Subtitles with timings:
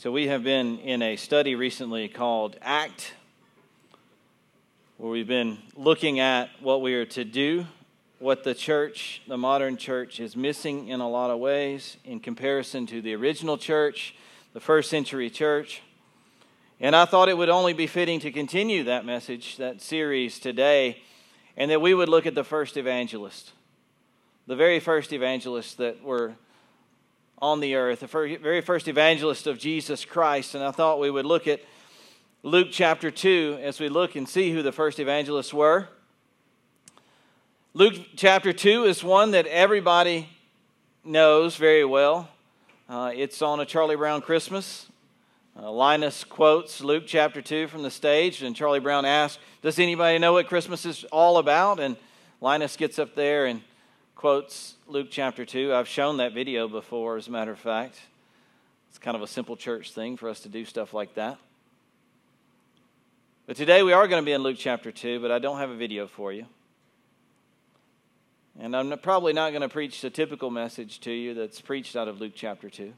[0.00, 3.12] So, we have been in a study recently called ACT,
[4.96, 7.66] where we've been looking at what we are to do,
[8.18, 12.86] what the church, the modern church, is missing in a lot of ways in comparison
[12.86, 14.14] to the original church,
[14.54, 15.82] the first century church.
[16.80, 21.02] And I thought it would only be fitting to continue that message, that series today,
[21.58, 23.52] and that we would look at the first evangelist,
[24.46, 26.36] the very first evangelists that were
[27.42, 30.54] on the earth, the very first evangelist of Jesus Christ.
[30.54, 31.60] And I thought we would look at
[32.42, 35.88] Luke chapter 2 as we look and see who the first evangelists were.
[37.72, 40.28] Luke chapter 2 is one that everybody
[41.04, 42.28] knows very well.
[42.88, 44.88] Uh, it's on a Charlie Brown Christmas.
[45.58, 50.18] Uh, Linus quotes Luke chapter 2 from the stage, and Charlie Brown asks, Does anybody
[50.18, 51.80] know what Christmas is all about?
[51.80, 51.96] And
[52.40, 53.62] Linus gets up there and
[54.20, 55.72] quotes Luke chapter 2.
[55.72, 57.98] I've shown that video before, as a matter of fact.
[58.90, 61.38] It's kind of a simple church thing for us to do stuff like that.
[63.46, 65.70] But today we are going to be in Luke chapter 2, but I don't have
[65.70, 66.44] a video for you.
[68.60, 72.06] And I'm probably not going to preach the typical message to you that's preached out
[72.06, 72.92] of Luke chapter 2.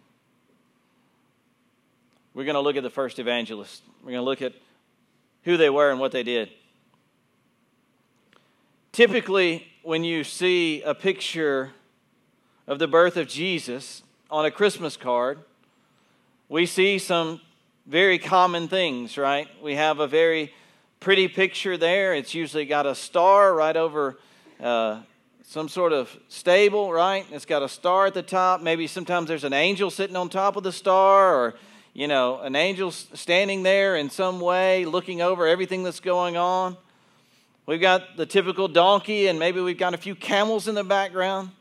[2.34, 3.80] We're going to look at the first evangelist.
[4.02, 4.54] We're going to look at
[5.44, 6.48] who they were and what they did.
[8.90, 11.72] Typically, when you see a picture
[12.68, 15.40] of the birth of Jesus on a Christmas card,
[16.48, 17.40] we see some
[17.86, 19.48] very common things, right?
[19.60, 20.52] We have a very
[21.00, 22.14] pretty picture there.
[22.14, 24.18] It's usually got a star right over
[24.60, 25.00] uh,
[25.42, 27.26] some sort of stable, right?
[27.32, 28.62] It's got a star at the top.
[28.62, 31.54] Maybe sometimes there's an angel sitting on top of the star, or,
[31.92, 36.76] you know, an angel standing there in some way looking over everything that's going on.
[37.72, 41.52] We've got the typical donkey, and maybe we've got a few camels in the background.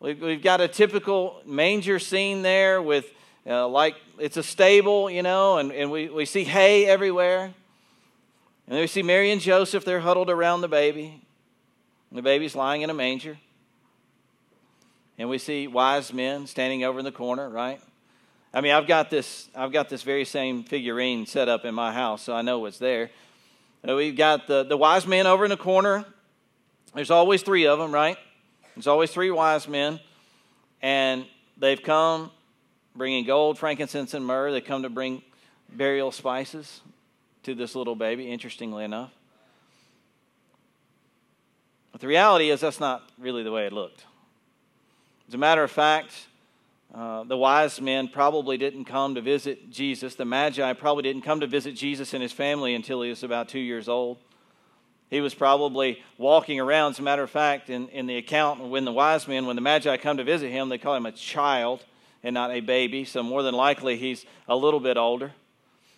[0.00, 3.12] We've, got a typical manger scene there with,
[3.46, 7.42] uh, like, it's a stable, you know, and, and we, we see hay everywhere.
[7.42, 7.54] And
[8.68, 11.20] then we see Mary and Joseph, they're huddled around the baby.
[12.10, 13.36] The baby's lying in a manger.
[15.18, 17.82] And we see wise men standing over in the corner, right?
[18.54, 21.92] I mean, I've got this, I've got this very same figurine set up in my
[21.92, 23.10] house, so I know what's there.
[23.86, 26.04] Uh, we've got the, the wise men over in the corner.
[26.94, 28.16] There's always three of them, right?
[28.74, 30.00] There's always three wise men.
[30.82, 32.30] And they've come
[32.96, 34.50] bringing gold, frankincense, and myrrh.
[34.50, 35.22] They come to bring
[35.68, 36.80] burial spices
[37.44, 39.12] to this little baby, interestingly enough.
[41.92, 44.04] But the reality is, that's not really the way it looked.
[45.28, 46.12] As a matter of fact,
[46.94, 50.14] uh, the wise men probably didn't come to visit Jesus.
[50.14, 53.48] The Magi probably didn't come to visit Jesus and his family until he was about
[53.48, 54.18] two years old.
[55.10, 56.92] He was probably walking around.
[56.92, 59.62] As a matter of fact, in, in the account, when the wise men, when the
[59.62, 61.84] Magi come to visit him, they call him a child
[62.22, 63.04] and not a baby.
[63.04, 65.32] So, more than likely, he's a little bit older.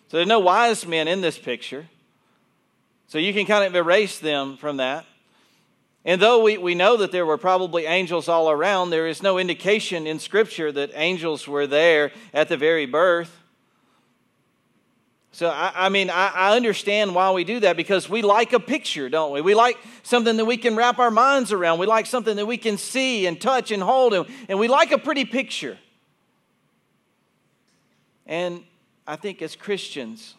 [0.09, 1.87] So, there's no wise men in this picture.
[3.07, 5.05] So, you can kind of erase them from that.
[6.03, 9.37] And though we, we know that there were probably angels all around, there is no
[9.37, 13.37] indication in Scripture that angels were there at the very birth.
[15.33, 18.59] So, I, I mean, I, I, understand why we do that because we like a
[18.59, 19.39] picture, don't we?
[19.39, 21.79] We like something that we can wrap our minds around.
[21.79, 24.91] We like something that we can see and touch and hold, and, and we like
[24.91, 25.77] a pretty picture.
[28.25, 28.63] And
[29.07, 30.35] I think as Christians,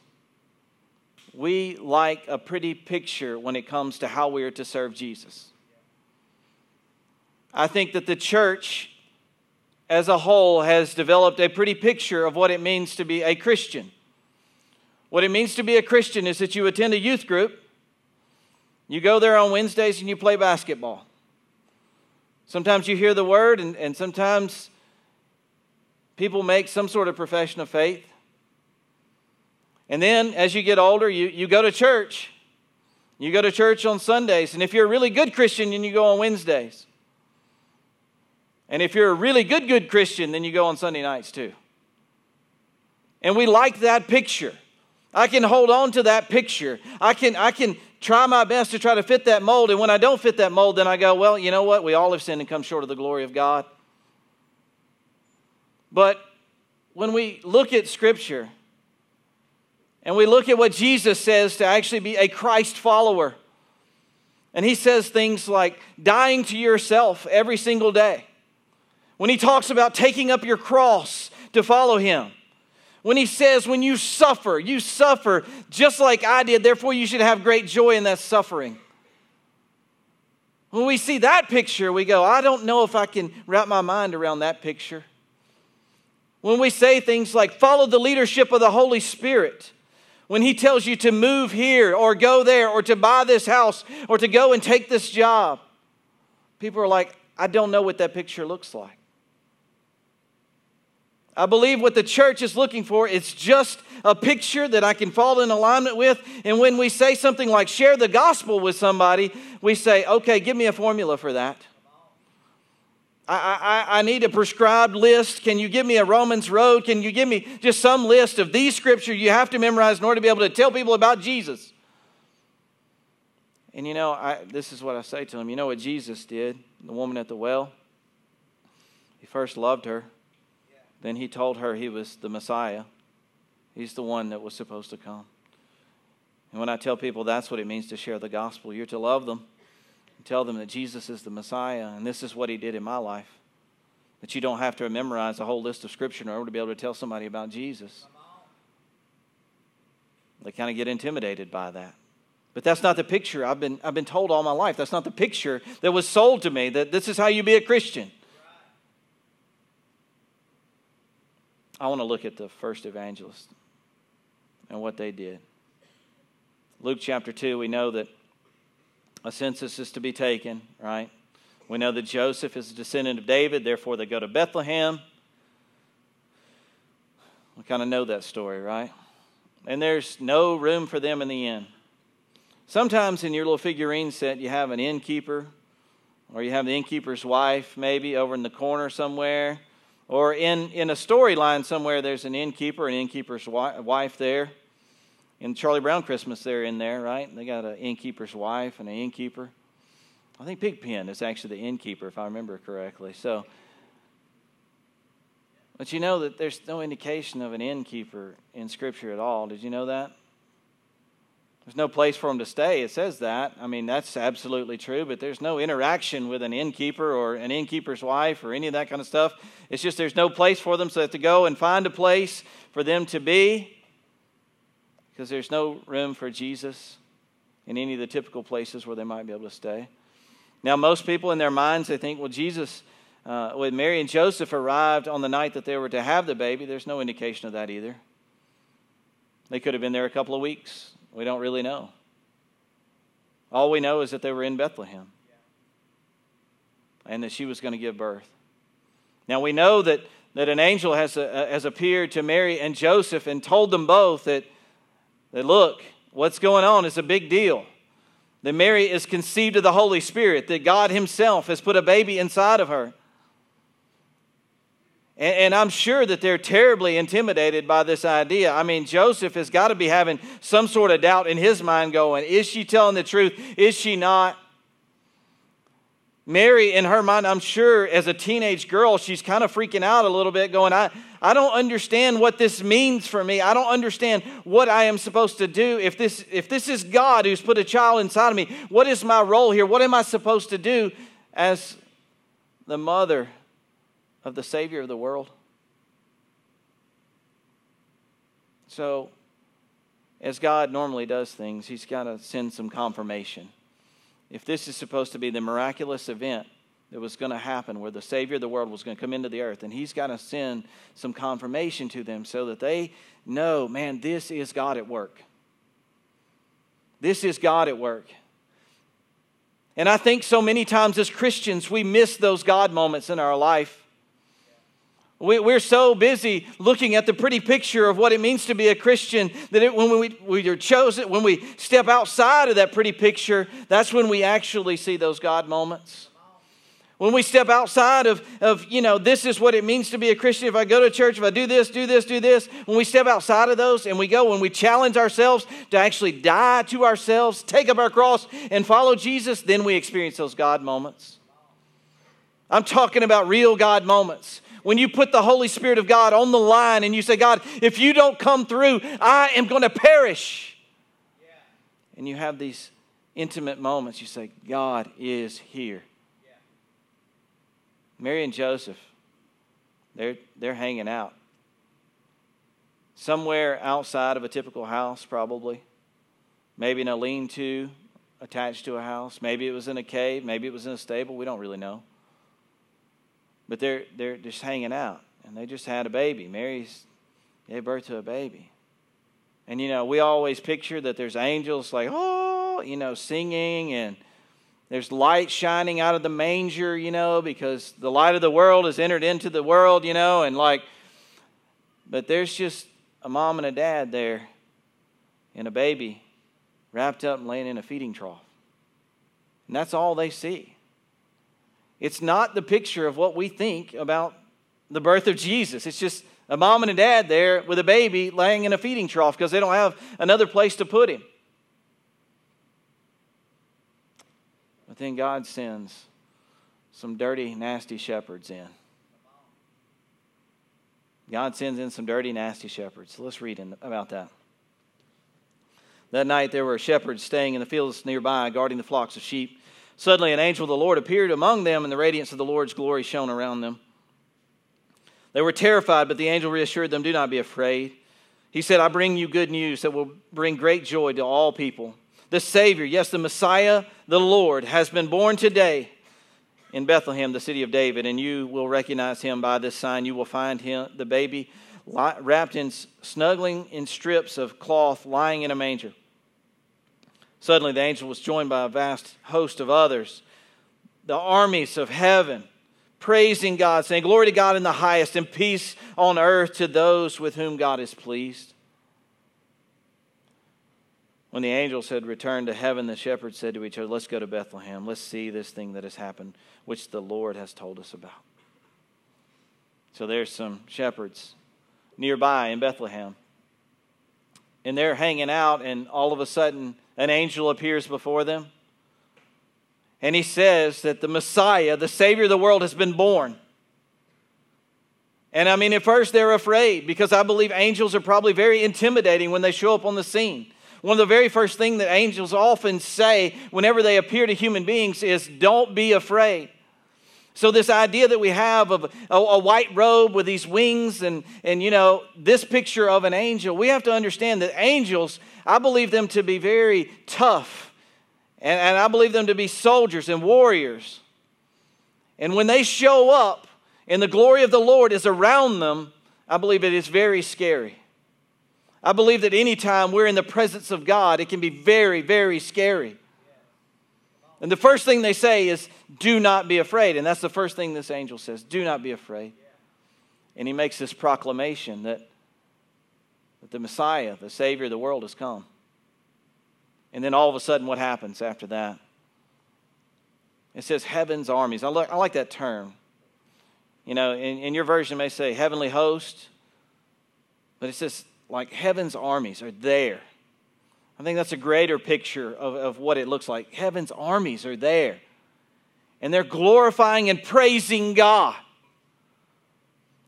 [1.32, 5.51] we like a pretty picture when it comes to how we are to serve Jesus.
[7.52, 8.90] I think that the church
[9.90, 13.34] as a whole has developed a pretty picture of what it means to be a
[13.34, 13.90] Christian.
[15.10, 17.62] What it means to be a Christian is that you attend a youth group,
[18.88, 21.06] you go there on Wednesdays, and you play basketball.
[22.46, 24.70] Sometimes you hear the word, and, and sometimes
[26.16, 28.04] people make some sort of profession of faith.
[29.88, 32.30] And then as you get older, you, you go to church.
[33.18, 34.54] You go to church on Sundays.
[34.54, 36.86] And if you're a really good Christian, then you go on Wednesdays.
[38.72, 41.52] And if you're a really good, good Christian, then you go on Sunday nights too.
[43.20, 44.54] And we like that picture.
[45.12, 46.80] I can hold on to that picture.
[46.98, 49.70] I can, I can try my best to try to fit that mold.
[49.70, 51.84] And when I don't fit that mold, then I go, well, you know what?
[51.84, 53.66] We all have sinned and come short of the glory of God.
[55.92, 56.18] But
[56.94, 58.48] when we look at Scripture
[60.02, 63.34] and we look at what Jesus says to actually be a Christ follower,
[64.54, 68.24] and he says things like dying to yourself every single day
[69.22, 72.32] when he talks about taking up your cross to follow him.
[73.02, 77.20] When he says, when you suffer, you suffer just like I did, therefore you should
[77.20, 78.78] have great joy in that suffering.
[80.70, 83.80] When we see that picture, we go, I don't know if I can wrap my
[83.80, 85.04] mind around that picture.
[86.40, 89.70] When we say things like, follow the leadership of the Holy Spirit,
[90.26, 93.84] when He tells you to move here or go there or to buy this house
[94.08, 95.60] or to go and take this job,
[96.58, 98.98] people are like, I don't know what that picture looks like.
[101.36, 105.10] I believe what the church is looking for is just a picture that I can
[105.10, 106.20] fall in alignment with.
[106.44, 110.56] And when we say something like share the gospel with somebody, we say, okay, give
[110.56, 111.56] me a formula for that.
[113.26, 115.42] I, I, I need a prescribed list.
[115.42, 116.84] Can you give me a Romans road?
[116.84, 120.04] Can you give me just some list of these scriptures you have to memorize in
[120.04, 121.72] order to be able to tell people about Jesus?
[123.72, 125.48] And you know, I, this is what I say to them.
[125.48, 126.58] You know what Jesus did?
[126.84, 127.72] The woman at the well?
[129.20, 130.04] He first loved her.
[131.02, 132.84] Then he told her he was the Messiah.
[133.74, 135.24] He's the one that was supposed to come.
[136.52, 138.98] And when I tell people that's what it means to share the gospel, you're to
[138.98, 139.44] love them
[140.16, 142.82] and tell them that Jesus is the Messiah and this is what he did in
[142.82, 143.38] my life.
[144.20, 146.58] That you don't have to memorize a whole list of scripture in order to be
[146.58, 148.06] able to tell somebody about Jesus.
[150.44, 151.94] They kind of get intimidated by that.
[152.54, 154.76] But that's not the picture I've been, I've been told all my life.
[154.76, 157.54] That's not the picture that was sold to me that this is how you be
[157.54, 158.12] a Christian.
[161.82, 163.50] I want to look at the first evangelist
[164.70, 165.40] and what they did.
[166.80, 168.06] Luke chapter 2, we know that
[169.24, 171.10] a census is to be taken, right?
[171.66, 175.00] We know that Joseph is a descendant of David, therefore they go to Bethlehem.
[177.56, 178.92] We kind of know that story, right?
[179.66, 181.66] And there's no room for them in the inn.
[182.68, 185.48] Sometimes in your little figurine set, you have an innkeeper,
[186.32, 189.58] or you have the innkeeper's wife, maybe over in the corner somewhere.
[190.12, 194.50] Or in, in a storyline somewhere, there's an innkeeper, an innkeeper's wife there
[195.40, 197.34] in Charlie Brown Christmas, they're in there, right?
[197.34, 199.48] They got an innkeeper's wife and an innkeeper.
[200.38, 203.14] I think Pigpen is actually the innkeeper, if I remember correctly.
[203.14, 203.46] So,
[205.78, 209.46] but you know that there's no indication of an innkeeper in Scripture at all.
[209.46, 210.12] Did you know that?
[211.64, 212.82] There's no place for them to stay.
[212.82, 213.52] It says that.
[213.60, 218.02] I mean, that's absolutely true, but there's no interaction with an innkeeper or an innkeeper's
[218.02, 219.32] wife or any of that kind of stuff.
[219.70, 221.90] It's just there's no place for them, so they have to go and find a
[221.90, 222.42] place
[222.72, 223.76] for them to be
[225.12, 226.96] because there's no room for Jesus
[227.66, 229.88] in any of the typical places where they might be able to stay.
[230.64, 232.82] Now, most people in their minds, they think, well, Jesus,
[233.24, 236.34] uh, when Mary and Joseph arrived on the night that they were to have the
[236.34, 237.96] baby, there's no indication of that either.
[239.48, 240.92] They could have been there a couple of weeks.
[241.12, 241.90] We don't really know.
[243.50, 245.12] All we know is that they were in Bethlehem
[247.04, 248.28] and that she was going to give birth.
[249.28, 250.00] Now, we know that,
[250.34, 254.24] that an angel has, uh, has appeared to Mary and Joseph and told them both
[254.24, 254.44] that
[255.32, 255.82] that look,
[256.12, 257.64] what's going on is a big deal.
[258.42, 262.18] That Mary is conceived of the Holy Spirit, that God Himself has put a baby
[262.18, 262.92] inside of her.
[265.22, 268.52] And, and I'm sure that they're terribly intimidated by this idea.
[268.52, 271.92] I mean, Joseph has got to be having some sort of doubt in his mind
[271.92, 273.32] going, is she telling the truth?
[273.56, 274.36] Is she not?
[276.26, 280.04] Mary, in her mind, I'm sure as a teenage girl, she's kind of freaking out
[280.04, 280.90] a little bit, going, I,
[281.20, 283.40] I don't understand what this means for me.
[283.40, 285.78] I don't understand what I am supposed to do.
[285.78, 289.04] If this, if this is God who's put a child inside of me, what is
[289.04, 289.66] my role here?
[289.66, 290.90] What am I supposed to do
[291.32, 291.76] as
[292.66, 293.28] the mother
[294.24, 295.30] of the Savior of the world?
[298.68, 299.10] So,
[300.20, 303.48] as God normally does things, He's got to send some confirmation
[304.30, 306.46] if this is supposed to be the miraculous event
[306.90, 309.12] that was going to happen where the Savior of the world was going to come
[309.12, 310.64] into the earth, and He's got to send
[310.94, 312.92] some confirmation to them so that they
[313.26, 315.22] know, man, this is God at work.
[317.00, 318.06] This is God at work.
[319.76, 323.36] And I think so many times as Christians, we miss those God moments in our
[323.36, 323.81] life.
[325.22, 328.68] We, are so busy looking at the pretty picture of what it means to be
[328.68, 332.72] a Christian that it, when we, we are chosen, when we step outside of that
[332.72, 336.08] pretty picture, that's when we actually see those God moments.
[336.98, 340.10] When we step outside of, of, you know, this is what it means to be
[340.10, 340.48] a Christian.
[340.48, 342.82] If I go to church, if I do this, do this, do this, when we
[342.82, 346.84] step outside of those and we go, when we challenge ourselves to actually die to
[346.84, 351.20] ourselves, take up our cross, and follow Jesus, then we experience those God moments.
[352.50, 356.32] I'm talking about real God moments when you put the Holy Spirit of God on
[356.32, 359.70] the line and you say, God, if you don't come through, I am going to
[359.70, 360.56] perish.
[361.22, 361.34] Yeah.
[361.96, 362.70] And you have these
[363.14, 365.82] intimate moments, you say, God is here.
[366.24, 366.30] Yeah.
[367.98, 368.78] Mary and Joseph,
[369.94, 371.14] they're, they're hanging out.
[372.94, 375.62] Somewhere outside of a typical house, probably.
[376.56, 377.68] Maybe in a lean to
[378.20, 379.20] attached to a house.
[379.20, 380.24] Maybe it was in a cave.
[380.24, 381.16] Maybe it was in a stable.
[381.16, 381.82] We don't really know.
[383.52, 385.02] But they're, they're just hanging out.
[385.26, 386.26] and they just had a baby.
[386.26, 386.84] Mary's
[387.46, 388.50] gave birth to a baby.
[389.46, 393.96] And, you know, we always picture that there's angels like, oh, you know, singing and
[394.70, 398.64] there's light shining out of the manger, you know, because the light of the world
[398.64, 400.62] has entered into the world, you know, and like,
[401.86, 402.66] but there's just
[403.02, 404.22] a mom and a dad there
[405.34, 406.02] and a baby
[406.72, 408.24] wrapped up and laying in a feeding trough.
[409.46, 410.56] And that's all they see.
[411.82, 414.14] It's not the picture of what we think about
[414.70, 415.66] the birth of Jesus.
[415.66, 418.86] It's just a mom and a dad there with a baby laying in a feeding
[418.86, 421.02] trough because they don't have another place to put him.
[424.68, 425.86] But then God sends
[426.70, 428.46] some dirty, nasty shepherds in.
[431.10, 432.96] God sends in some dirty, nasty shepherds.
[433.00, 434.08] let's read in, about that.
[435.90, 439.41] That night there were shepherds staying in the fields nearby, guarding the flocks of sheep.
[439.76, 442.54] Suddenly an angel of the Lord appeared among them, and the radiance of the Lord's
[442.54, 443.58] glory shone around them.
[445.12, 447.72] They were terrified, but the angel reassured them, Do not be afraid.
[448.30, 451.74] He said, I bring you good news that will bring great joy to all people
[452.12, 455.70] the Savior, yes, the Messiah, the Lord, has been born today
[456.52, 459.86] in Bethlehem, the city of David, and you will recognize him by this sign.
[459.86, 461.30] You will find him, the baby,
[461.66, 462.50] wrapped in
[462.82, 465.72] snuggling in strips of cloth, lying in a manger.
[467.22, 470.02] Suddenly, the angel was joined by a vast host of others,
[470.86, 472.24] the armies of heaven,
[472.80, 476.98] praising God, saying, Glory to God in the highest, and peace on earth to those
[476.98, 478.34] with whom God is pleased.
[481.10, 484.00] When the angels had returned to heaven, the shepherds said to each other, Let's go
[484.00, 484.66] to Bethlehem.
[484.66, 488.02] Let's see this thing that has happened, which the Lord has told us about.
[489.74, 491.14] So there's some shepherds
[491.78, 492.96] nearby in Bethlehem.
[494.44, 498.26] And they're hanging out, and all of a sudden, an angel appears before them.
[499.80, 503.16] And he says that the Messiah, the Savior of the world, has been born.
[505.12, 509.10] And I mean, at first they're afraid because I believe angels are probably very intimidating
[509.10, 510.32] when they show up on the scene.
[510.62, 514.44] One of the very first things that angels often say whenever they appear to human
[514.44, 516.30] beings is, Don't be afraid.
[517.14, 521.04] So, this idea that we have of a, a, white robe with these wings and,
[521.22, 525.38] and, you know, this picture of an angel, we have to understand that angels, I
[525.38, 527.52] believe them to be very tough.
[528.18, 530.80] And, and I believe them to be soldiers and warriors.
[531.98, 533.26] And when they show up
[533.68, 535.72] and the glory of the Lord is around them,
[536.08, 537.56] I believe it is very scary.
[538.62, 542.18] I believe that anytime we're in the presence of God, it can be very, very
[542.18, 542.76] scary.
[544.20, 545.48] And the first thing they say is,
[545.80, 546.76] Do not be afraid.
[546.76, 549.12] And that's the first thing this angel says do not be afraid.
[550.16, 551.80] And he makes this proclamation that,
[553.22, 555.24] that the Messiah, the Savior of the world, has come.
[556.72, 558.58] And then all of a sudden, what happens after that?
[560.34, 561.42] It says heaven's armies.
[561.42, 562.54] I, like, I like that term.
[563.64, 566.08] You know, in, in your version, may say heavenly host,
[567.38, 569.80] but it says like heaven's armies are there.
[570.78, 573.32] I think that's a greater picture of, of what it looks like.
[573.32, 574.78] Heaven's armies are there.
[575.80, 578.16] And they're glorifying and praising God.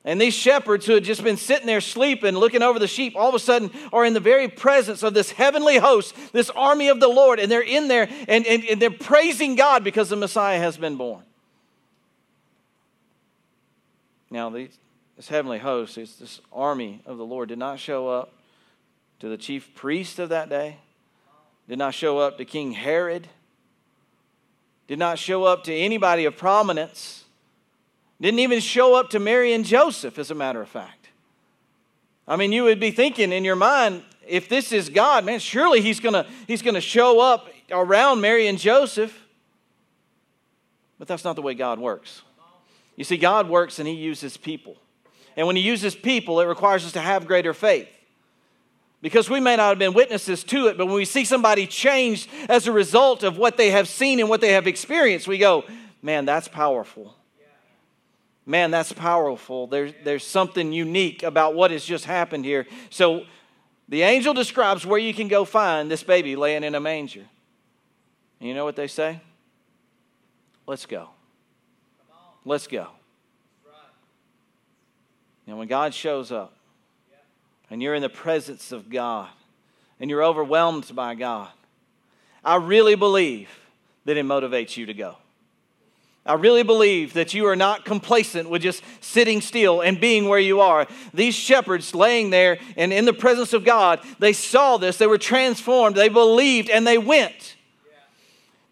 [0.05, 3.31] And these shepherds who had just been sitting there sleeping, looking over the sheep, all
[3.31, 7.01] of a sudden are in the very presence of this heavenly host, this army of
[7.01, 10.59] the Lord, and they're in there and, and, and they're praising God because the Messiah
[10.59, 11.23] has been born.
[14.31, 14.77] Now, these,
[15.17, 18.33] this heavenly host, this army of the Lord, did not show up
[19.21, 20.77] to the chief priest of that day,
[21.67, 23.29] did not show up to King Herod,
[24.87, 27.24] did not show up to anybody of prominence,
[28.21, 31.09] didn't even show up to Mary and Joseph, as a matter of fact.
[32.27, 35.81] I mean, you would be thinking in your mind, if this is God, man, surely
[35.81, 39.27] he's going he's going to show up around Mary and Joseph.
[40.99, 42.23] But that's not the way God works.
[42.97, 44.77] You see, God works and he uses people.
[45.37, 47.89] And when He uses people, it requires us to have greater faith.
[49.03, 52.29] Because we may not have been witnesses to it, but when we see somebody changed
[52.49, 55.65] as a result of what they have seen and what they have experienced, we go,
[56.01, 57.15] man, that's powerful.
[58.47, 59.67] Man, that's powerful.
[59.67, 62.67] There's, there's something unique about what has just happened here.
[62.91, 63.25] So
[63.89, 67.25] the angel describes where you can go find this baby laying in a manger.
[68.41, 69.21] And you know what they say?
[70.67, 71.09] Let's go.
[72.45, 72.89] Let's go.
[75.47, 76.55] And when God shows up
[77.71, 79.29] and you're in the presence of God
[80.01, 81.49] and you're overwhelmed by God,
[82.45, 83.49] I really believe
[84.05, 85.17] that it motivates you to go.
[86.27, 90.39] I really believe that you are not complacent with just sitting still and being where
[90.39, 90.87] you are.
[91.13, 95.19] These shepherds laying there and in the presence of God, they saw this, they were
[95.19, 97.57] transformed, they believed, and they went.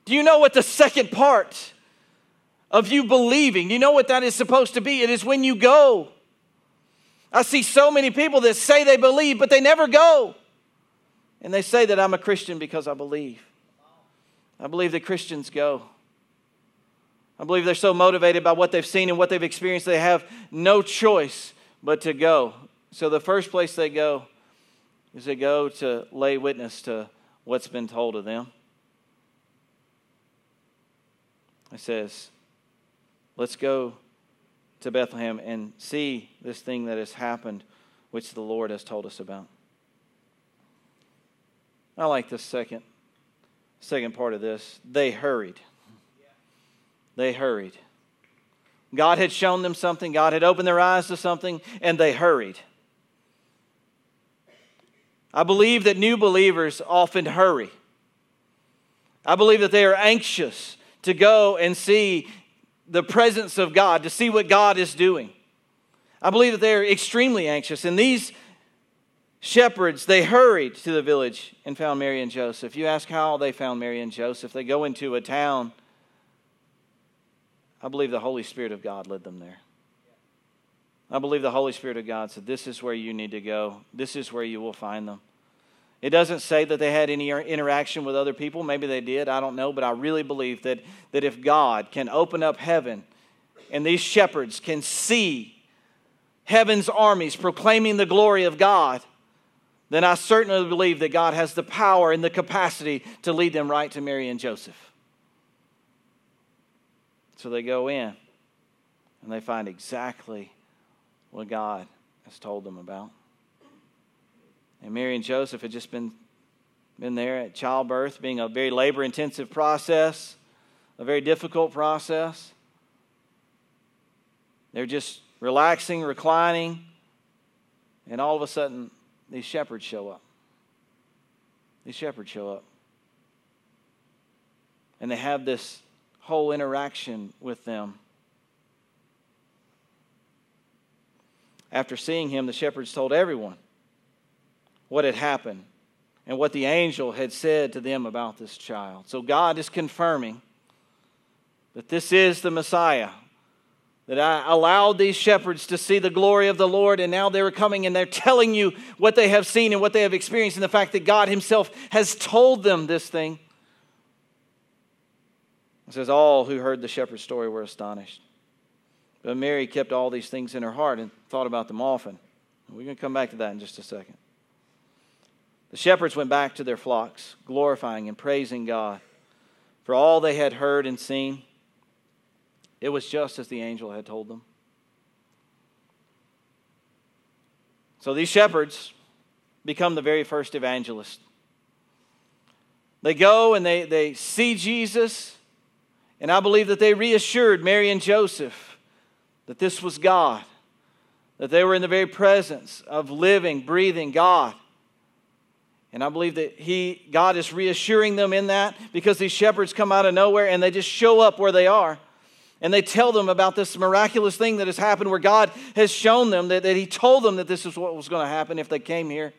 [0.06, 1.74] Do you know what the second part
[2.70, 5.02] of you believing, you know what that is supposed to be?
[5.02, 6.08] It is when you go.
[7.30, 10.34] I see so many people that say they believe, but they never go.
[11.42, 13.42] And they say that I'm a Christian because I believe.
[14.58, 15.82] I believe that Christians go.
[17.38, 20.24] I believe they're so motivated by what they've seen and what they've experienced, they have
[20.50, 22.54] no choice but to go.
[22.92, 24.26] So the first place they go
[25.14, 27.08] is they go to lay witness to
[27.44, 28.48] what's been told of them.
[31.72, 32.30] It says,
[33.36, 33.94] Let's go
[34.80, 37.64] to Bethlehem and see this thing that has happened,
[38.10, 39.48] which the Lord has told us about.
[41.96, 42.82] I like the second,
[43.80, 44.80] second part of this.
[44.84, 45.60] They hurried.
[47.16, 47.76] They hurried.
[48.94, 52.58] God had shown them something, God had opened their eyes to something, and they hurried.
[55.32, 57.70] I believe that new believers often hurry.
[59.24, 62.28] I believe that they are anxious to go and see
[62.86, 65.30] the presence of God, to see what God is doing.
[66.20, 67.84] I believe that they are extremely anxious.
[67.84, 68.32] And these
[69.40, 72.76] shepherds, they hurried to the village and found Mary and Joseph.
[72.76, 74.52] You ask how they found Mary and Joseph.
[74.52, 75.72] They go into a town.
[77.82, 79.58] I believe the Holy Spirit of God led them there.
[81.10, 83.82] I believe the Holy Spirit of God said, This is where you need to go.
[83.92, 85.20] This is where you will find them.
[86.00, 88.62] It doesn't say that they had any interaction with other people.
[88.62, 89.28] Maybe they did.
[89.28, 89.72] I don't know.
[89.72, 90.80] But I really believe that,
[91.12, 93.04] that if God can open up heaven
[93.70, 95.62] and these shepherds can see
[96.44, 99.00] heaven's armies proclaiming the glory of God,
[99.90, 103.70] then I certainly believe that God has the power and the capacity to lead them
[103.70, 104.91] right to Mary and Joseph.
[107.42, 108.14] So they go in
[109.20, 110.52] and they find exactly
[111.32, 111.88] what God
[112.24, 113.10] has told them about.
[114.80, 116.12] And Mary and Joseph had just been,
[117.00, 120.36] been there at childbirth, being a very labor intensive process,
[121.00, 122.52] a very difficult process.
[124.72, 126.84] They're just relaxing, reclining,
[128.08, 128.88] and all of a sudden,
[129.28, 130.20] these shepherds show up.
[131.84, 132.62] These shepherds show up.
[135.00, 135.82] And they have this
[136.22, 137.98] whole interaction with them.
[141.70, 143.56] After seeing him, the shepherds told everyone
[144.88, 145.64] what had happened
[146.26, 149.08] and what the angel had said to them about this child.
[149.08, 150.40] So God is confirming
[151.74, 153.10] that this is the Messiah.
[154.06, 157.50] That I allowed these shepherds to see the glory of the Lord, and now they're
[157.50, 160.62] coming and they're telling you what they have seen and what they have experienced, and
[160.62, 163.38] the fact that God Himself has told them this thing.
[165.92, 168.22] It says, All who heard the shepherd's story were astonished.
[169.22, 172.18] But Mary kept all these things in her heart and thought about them often.
[172.70, 174.16] We're going to come back to that in just a second.
[175.70, 179.02] The shepherds went back to their flocks, glorifying and praising God
[179.84, 181.42] for all they had heard and seen.
[182.80, 184.40] It was just as the angel had told them.
[188.00, 188.94] So these shepherds
[189.62, 191.18] become the very first evangelists.
[193.02, 195.36] They go and they, they see Jesus,
[196.22, 198.78] and I believe that they reassured Mary and Joseph
[199.46, 200.44] that this was God,
[201.38, 204.54] that they were in the very presence of living, breathing God.
[205.92, 209.90] And I believe that he, God is reassuring them in that because these shepherds come
[209.90, 211.98] out of nowhere and they just show up where they are.
[212.60, 216.30] And they tell them about this miraculous thing that has happened where God has shown
[216.30, 218.68] them that, that He told them that this is what was going to happen if
[218.68, 219.32] they came here.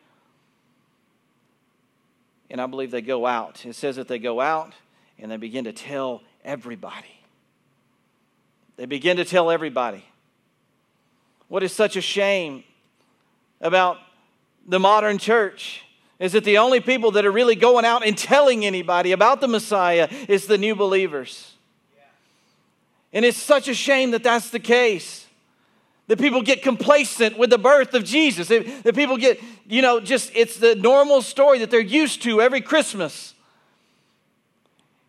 [2.49, 3.65] And I believe they go out.
[3.65, 4.73] It says that they go out
[5.17, 7.19] and they begin to tell everybody.
[8.75, 10.03] They begin to tell everybody.
[11.47, 12.63] What is such a shame
[13.61, 13.97] about
[14.67, 15.83] the modern church
[16.19, 19.47] is that the only people that are really going out and telling anybody about the
[19.47, 21.53] Messiah is the new believers.
[23.11, 25.27] And it's such a shame that that's the case.
[26.07, 28.47] That people get complacent with the birth of Jesus.
[28.47, 32.61] That people get, you know, just it's the normal story that they're used to every
[32.61, 33.32] Christmas.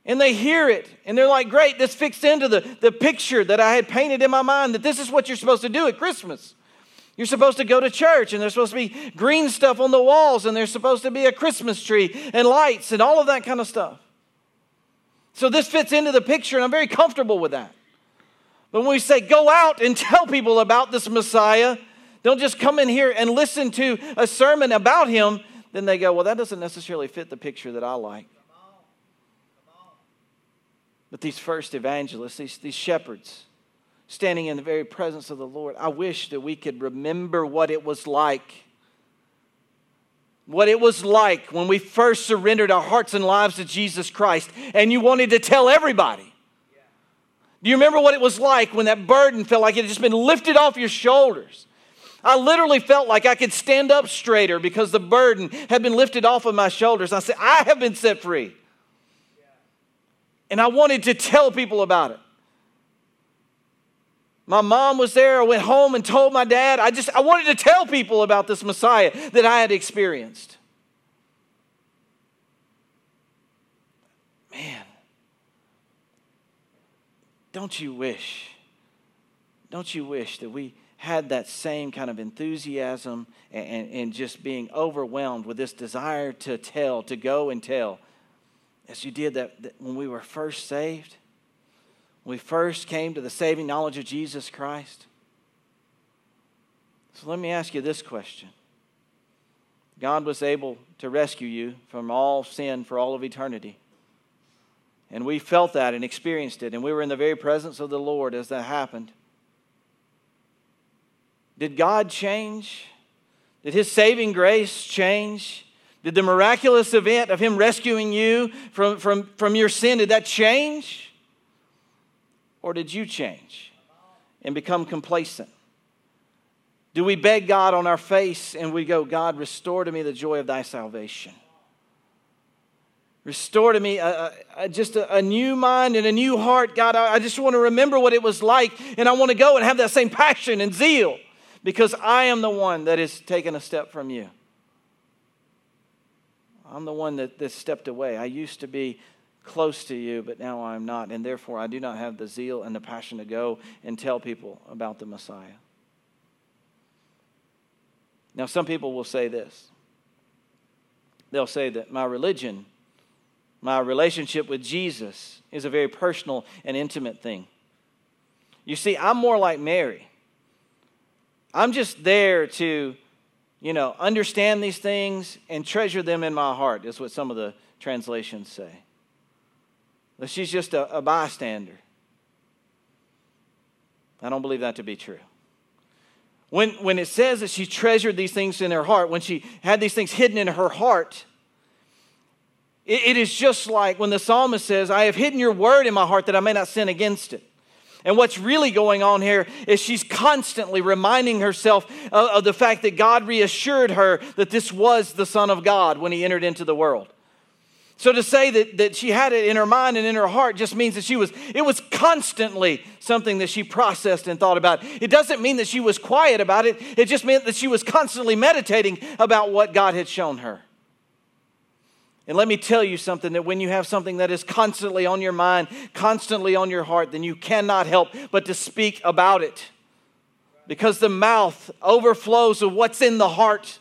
[0.06, 3.60] And they hear it and they're like, great, this fits into the, the picture that
[3.60, 5.98] I had painted in my mind that this is what you're supposed to do at
[5.98, 6.54] Christmas.
[7.16, 10.02] You're supposed to go to church, and there's supposed to be green stuff on the
[10.02, 13.44] walls, and there's supposed to be a Christmas tree and lights and all of that
[13.44, 14.00] kind of stuff.
[15.32, 17.72] So this fits into the picture, and I'm very comfortable with that.
[18.72, 21.76] But when we say go out and tell people about this Messiah,
[22.24, 25.40] don't just come in here and listen to a sermon about him,
[25.72, 28.26] then they go, well, that doesn't necessarily fit the picture that I like.
[31.14, 33.44] But these first evangelists, these, these shepherds,
[34.08, 35.76] standing in the very presence of the Lord.
[35.78, 38.64] I wish that we could remember what it was like.
[40.46, 44.50] What it was like when we first surrendered our hearts and lives to Jesus Christ
[44.74, 46.34] and you wanted to tell everybody.
[47.62, 50.00] Do you remember what it was like when that burden felt like it had just
[50.00, 51.68] been lifted off your shoulders?
[52.24, 56.24] I literally felt like I could stand up straighter because the burden had been lifted
[56.24, 57.12] off of my shoulders.
[57.12, 58.56] I said, I have been set free.
[60.50, 62.20] And I wanted to tell people about it.
[64.46, 65.40] My mom was there.
[65.40, 66.78] I went home and told my dad.
[66.78, 70.58] I just I wanted to tell people about this Messiah that I had experienced.
[74.52, 74.84] Man,
[77.52, 78.50] don't you wish?
[79.70, 84.42] Don't you wish that we had that same kind of enthusiasm and, and, and, just
[84.42, 87.98] being overwhelmed with this desire to tell, to go and tell,
[88.88, 91.16] as you did that, that when we were first saved,
[92.24, 95.06] we first came to the saving knowledge of Jesus Christ?
[97.14, 98.48] So let me ask you this question
[100.00, 103.78] God was able to rescue you from all sin for all of eternity.
[105.10, 107.90] And we felt that and experienced it, and we were in the very presence of
[107.90, 109.12] the Lord as that happened.
[111.56, 112.86] Did God change?
[113.62, 115.63] Did His saving grace change?
[116.04, 120.26] Did the miraculous event of Him rescuing you from, from, from your sin, did that
[120.26, 121.14] change?
[122.60, 123.72] Or did you change
[124.42, 125.48] and become complacent?
[126.92, 130.12] Do we beg God on our face and we go, God, restore to me the
[130.12, 131.32] joy of thy salvation?
[133.24, 136.74] Restore to me a, a, just a, a, new mind and a new heart.
[136.74, 139.36] God, I, I just want to remember what it was like, and I want to
[139.36, 141.16] go and have that same passion and zeal
[141.62, 144.28] because I am the one that is taking a step from you.
[146.70, 148.16] I'm the one that, that stepped away.
[148.16, 149.00] I used to be
[149.44, 151.10] close to you, but now I'm not.
[151.10, 154.18] And therefore, I do not have the zeal and the passion to go and tell
[154.18, 155.58] people about the Messiah.
[158.34, 159.70] Now, some people will say this
[161.30, 162.64] they'll say that my religion,
[163.60, 167.46] my relationship with Jesus, is a very personal and intimate thing.
[168.64, 170.08] You see, I'm more like Mary.
[171.52, 172.96] I'm just there to,
[173.64, 177.38] you know, understand these things and treasure them in my heart, is what some of
[177.38, 178.68] the translations say.
[180.18, 181.80] That she's just a, a bystander.
[184.20, 185.18] I don't believe that to be true.
[186.50, 189.80] When, when it says that she treasured these things in her heart, when she had
[189.80, 191.24] these things hidden in her heart,
[192.84, 195.94] it, it is just like when the psalmist says, I have hidden your word in
[195.94, 197.42] my heart that I may not sin against it.
[198.04, 202.82] And what's really going on here is she's constantly reminding herself of, of, the fact
[202.82, 206.66] that God reassured her that this was the Son of God when he entered into
[206.66, 207.08] the world.
[207.96, 210.56] So to say that, that she had it in her mind and in her heart
[210.56, 214.80] just means that she was, it was constantly something that she processed and thought about.
[214.82, 217.82] It doesn't mean that she was quiet about it, it just meant that she was
[217.82, 220.60] constantly meditating about what God had shown her.
[222.26, 225.20] And let me tell you something that when you have something that is constantly on
[225.20, 229.70] your mind, constantly on your heart, then you cannot help but to speak about it.
[230.66, 233.78] Because the mouth overflows of what's in the heart.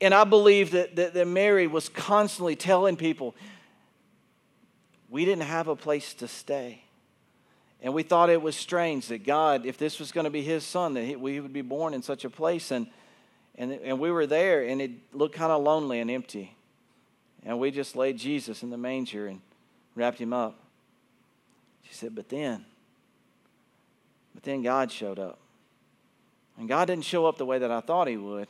[0.00, 3.34] And I believe that, that, that Mary was constantly telling people,
[5.08, 6.82] we didn't have a place to stay.
[7.82, 10.64] And we thought it was strange that God, if this was going to be his
[10.64, 12.70] son, that he, we would be born in such a place.
[12.70, 12.86] And
[13.58, 16.54] and, and we were there, and it looked kind of lonely and empty.
[17.44, 19.40] And we just laid Jesus in the manger and
[19.94, 20.58] wrapped him up.
[21.82, 22.64] She said, But then,
[24.34, 25.38] but then God showed up.
[26.58, 28.48] And God didn't show up the way that I thought he would.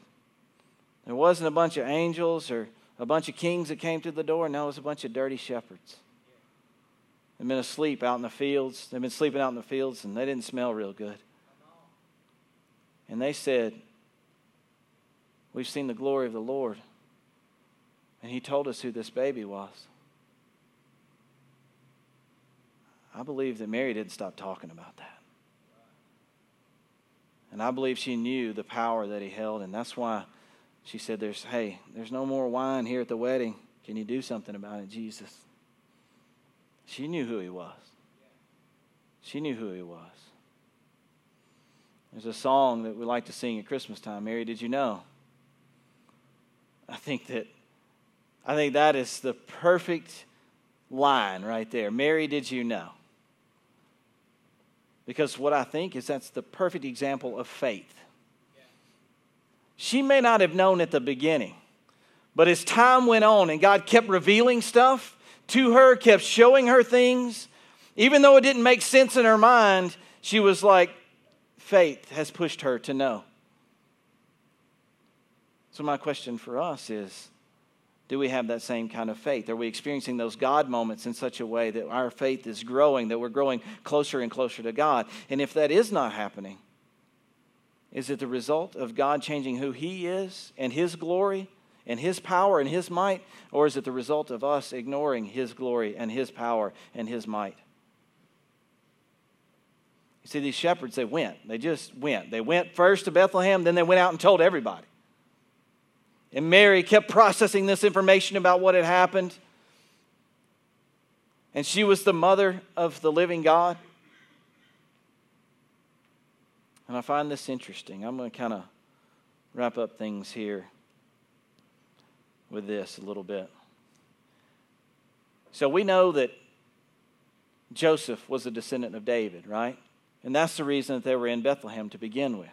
[1.04, 4.22] There wasn't a bunch of angels or a bunch of kings that came to the
[4.22, 4.48] door.
[4.48, 5.96] No, it was a bunch of dirty shepherds.
[7.38, 8.88] They've been asleep out in the fields.
[8.88, 11.18] They've been sleeping out in the fields, and they didn't smell real good.
[13.08, 13.74] And they said,
[15.56, 16.76] We've seen the glory of the Lord.
[18.22, 19.70] And he told us who this baby was.
[23.14, 25.18] I believe that Mary didn't stop talking about that.
[27.50, 30.24] And I believe she knew the power that he held, and that's why
[30.84, 33.54] she said, There's hey, there's no more wine here at the wedding.
[33.86, 35.34] Can you do something about it, Jesus?
[36.84, 37.72] She knew who he was.
[39.22, 40.12] She knew who he was.
[42.12, 44.24] There's a song that we like to sing at Christmas time.
[44.24, 45.02] Mary, did you know?
[46.88, 47.46] I think that
[48.46, 50.24] I think that is the perfect
[50.90, 51.90] line right there.
[51.90, 52.90] Mary, did you know?
[55.04, 57.92] Because what I think is that's the perfect example of faith.
[59.76, 61.54] She may not have known at the beginning,
[62.34, 65.16] but as time went on and God kept revealing stuff
[65.48, 67.48] to her, kept showing her things,
[67.94, 70.90] even though it didn't make sense in her mind, she was like,
[71.58, 73.24] faith has pushed her to know.
[75.76, 77.28] So, my question for us is
[78.08, 79.50] do we have that same kind of faith?
[79.50, 83.08] Are we experiencing those God moments in such a way that our faith is growing,
[83.08, 85.04] that we're growing closer and closer to God?
[85.28, 86.56] And if that is not happening,
[87.92, 91.50] Is it the result of God changing who He is and His glory
[91.86, 93.22] and His power and His might?
[93.52, 97.26] Or is it the result of us ignoring His glory and His power and His
[97.26, 97.58] might?
[100.22, 101.46] You see, these shepherds, they went.
[101.46, 102.30] They just went.
[102.30, 104.86] They went first to Bethlehem, then they went out and told everybody.
[106.36, 109.34] And Mary kept processing this information about what had happened.
[111.54, 113.78] And she was the mother of the living God.
[116.88, 118.04] And I find this interesting.
[118.04, 118.64] I'm going to kind of
[119.54, 120.66] wrap up things here
[122.50, 123.50] with this a little bit.
[125.52, 126.32] So we know that
[127.72, 129.78] Joseph was a descendant of David, right?
[130.22, 132.50] And that's the reason that they were in Bethlehem to begin with.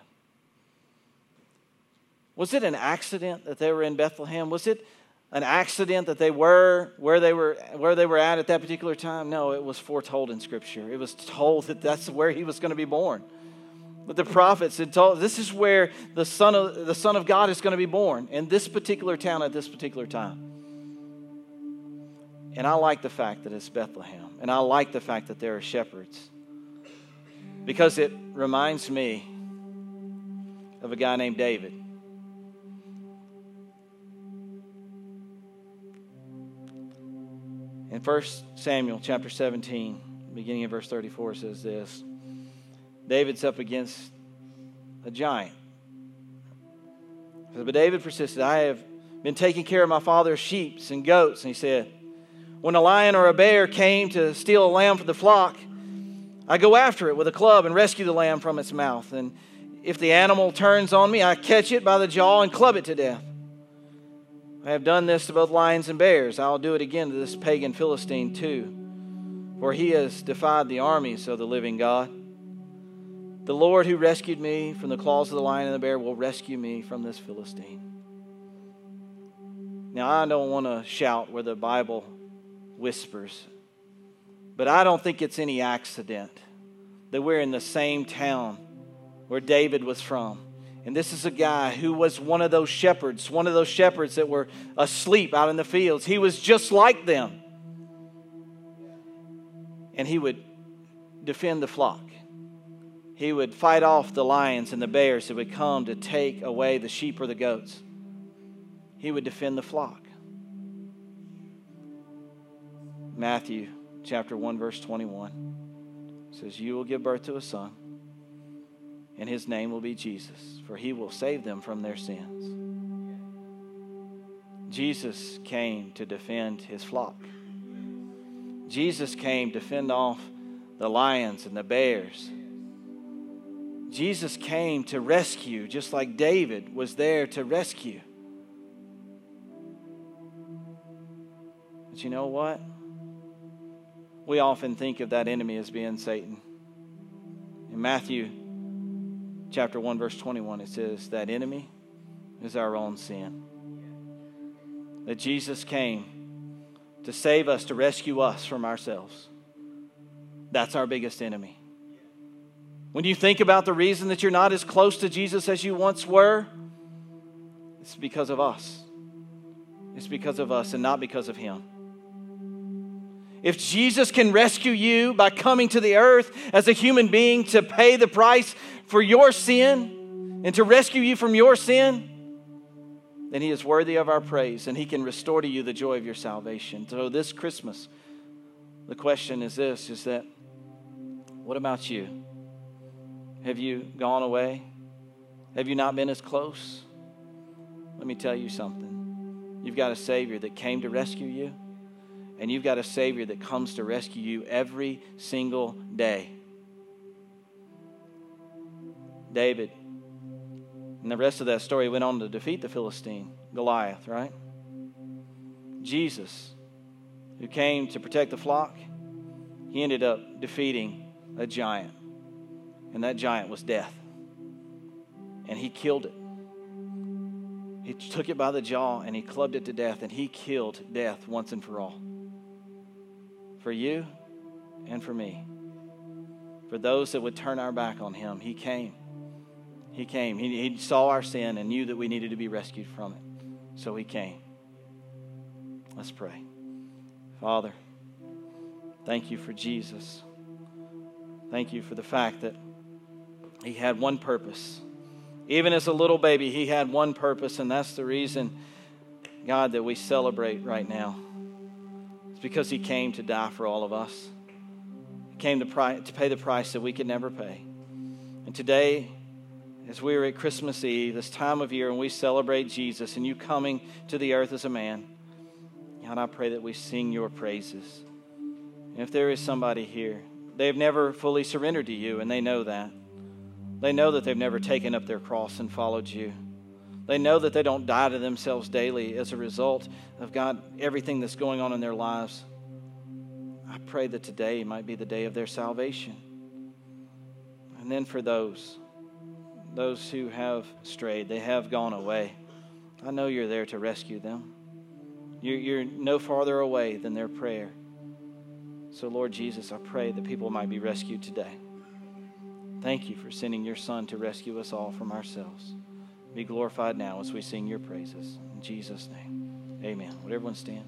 [2.35, 4.49] Was it an accident that they were in Bethlehem?
[4.49, 4.85] Was it
[5.31, 8.95] an accident that they were where they were where they were at at that particular
[8.95, 9.29] time?
[9.29, 10.91] No, it was foretold in Scripture.
[10.91, 13.23] It was told that that's where he was going to be born.
[14.05, 17.49] But the prophets had told this is where the son of the son of God
[17.49, 20.51] is going to be born in this particular town at this particular time.
[22.55, 25.55] And I like the fact that it's Bethlehem, and I like the fact that there
[25.55, 26.29] are shepherds
[27.65, 29.27] because it reminds me
[30.81, 31.82] of a guy named David.
[37.93, 38.23] In 1
[38.55, 40.01] Samuel chapter 17,
[40.33, 42.03] beginning in verse 34, says this.
[43.07, 44.11] David's up against
[45.05, 45.51] a giant.
[47.55, 48.83] But David persisted, I have
[49.21, 51.43] been taking care of my father's sheep and goats.
[51.43, 51.87] And he said,
[52.61, 55.55] When a lion or a bear came to steal a lamb from the flock,
[56.47, 59.13] I go after it with a club and rescue the lamb from its mouth.
[59.13, 59.37] And
[59.83, 62.85] if the animal turns on me, I catch it by the jaw and club it
[62.85, 63.23] to death.
[64.65, 66.39] I have done this to both lions and bears.
[66.39, 71.27] I'll do it again to this pagan Philistine too, for he has defied the armies
[71.27, 72.09] of the living God.
[73.45, 76.15] The Lord who rescued me from the claws of the lion and the bear will
[76.15, 77.91] rescue me from this Philistine.
[79.91, 82.05] Now, I don't want to shout where the Bible
[82.77, 83.45] whispers,
[84.55, 86.31] but I don't think it's any accident
[87.11, 88.55] that we're in the same town
[89.27, 90.52] where David was from.
[90.85, 94.15] And this is a guy who was one of those shepherds, one of those shepherds
[94.15, 96.05] that were asleep out in the fields.
[96.05, 97.41] He was just like them.
[99.95, 100.43] And he would
[101.23, 102.01] defend the flock
[103.15, 106.77] he would fight off the lions and the bears that would come to take away
[106.77, 107.81] the sheep or the goats.
[108.97, 110.01] He would defend the flock.
[113.15, 113.69] Matthew
[114.03, 117.71] chapter 1 verse 21 says you will give birth to a son
[119.17, 122.59] and his name will be Jesus for he will save them from their sins.
[124.69, 127.15] Jesus came to defend his flock.
[128.67, 130.19] Jesus came to fend off
[130.79, 132.29] the lions and the bears
[133.93, 138.01] Jesus came to rescue, just like David was there to rescue.
[141.91, 142.59] But you know what?
[144.25, 146.41] We often think of that enemy as being Satan.
[147.71, 148.31] In Matthew
[149.53, 151.69] chapter 1 verse 21 it says that enemy
[152.43, 153.43] is our own sin.
[155.05, 156.05] That Jesus came
[157.03, 159.29] to save us, to rescue us from ourselves.
[160.51, 161.59] That's our biggest enemy.
[162.93, 165.75] When you think about the reason that you're not as close to Jesus as you
[165.75, 166.45] once were,
[167.81, 168.81] it's because of us.
[169.95, 171.63] It's because of us and not because of Him.
[173.43, 177.61] If Jesus can rescue you by coming to the earth as a human being to
[177.61, 178.55] pay the price
[178.87, 182.09] for your sin and to rescue you from your sin,
[183.31, 185.97] then He is worthy of our praise and He can restore to you the joy
[185.97, 186.87] of your salvation.
[186.87, 187.89] So, this Christmas,
[188.87, 190.23] the question is this is that,
[191.27, 192.23] what about you?
[193.43, 194.63] Have you gone away?
[195.55, 196.81] Have you not been as close?
[197.97, 199.61] Let me tell you something.
[199.63, 201.53] You've got a Savior that came to rescue you,
[202.43, 206.29] and you've got a Savior that comes to rescue you every single day.
[209.31, 209.71] David,
[211.01, 214.33] and the rest of that story went on to defeat the Philistine, Goliath, right?
[215.83, 216.53] Jesus,
[217.39, 218.77] who came to protect the flock,
[219.71, 221.93] he ended up defeating a giant
[222.93, 223.93] and that giant was death.
[225.47, 226.13] And he killed it.
[227.85, 230.81] He took it by the jaw and he clubbed it to death, and he killed
[230.91, 232.01] death once and for all.
[233.63, 234.05] For you
[234.87, 235.45] and for me.
[236.69, 238.93] For those that would turn our back on him, he came.
[239.91, 240.37] He came.
[240.37, 243.19] He, he saw our sin and knew that we needed to be rescued from it.
[243.75, 244.41] So he came.
[245.95, 246.43] Let's pray.
[247.39, 247.73] Father,
[249.05, 250.21] thank you for Jesus.
[251.51, 252.55] Thank you for the fact that
[253.63, 254.81] he had one purpose,
[255.47, 258.57] Even as a little baby, he had one purpose, and that's the reason,
[259.45, 261.17] God, that we celebrate right now.
[262.43, 264.27] Because he came to die for all of us.
[265.31, 267.65] He came to, pri- to pay the price that we could never pay.
[268.45, 269.09] And today,
[269.87, 273.25] as we are at Christmas Eve, this time of year, and we celebrate Jesus and
[273.25, 273.79] you coming
[274.09, 275.05] to the earth as a man,
[276.05, 278.01] God, I pray that we sing your praises.
[278.91, 280.21] And if there is somebody here,
[280.57, 282.91] they've never fully surrendered to you, and they know that.
[283.79, 286.33] They know that they've never taken up their cross and followed you.
[287.05, 289.87] They know that they don't die to themselves daily as a result
[290.19, 292.43] of God, everything that's going on in their lives.
[293.69, 296.15] I pray that today might be the day of their salvation.
[297.81, 298.77] And then for those,
[299.75, 302.33] those who have strayed, they have gone away.
[303.05, 304.53] I know you're there to rescue them.
[305.41, 307.71] You're, you're no farther away than their prayer.
[308.91, 311.57] So, Lord Jesus, I pray that people might be rescued today.
[312.81, 315.75] Thank you for sending your Son to rescue us all from ourselves.
[316.33, 318.39] Be glorified now as we sing your praises.
[318.55, 320.15] In Jesus' name, amen.
[320.23, 320.85] Would everyone stand?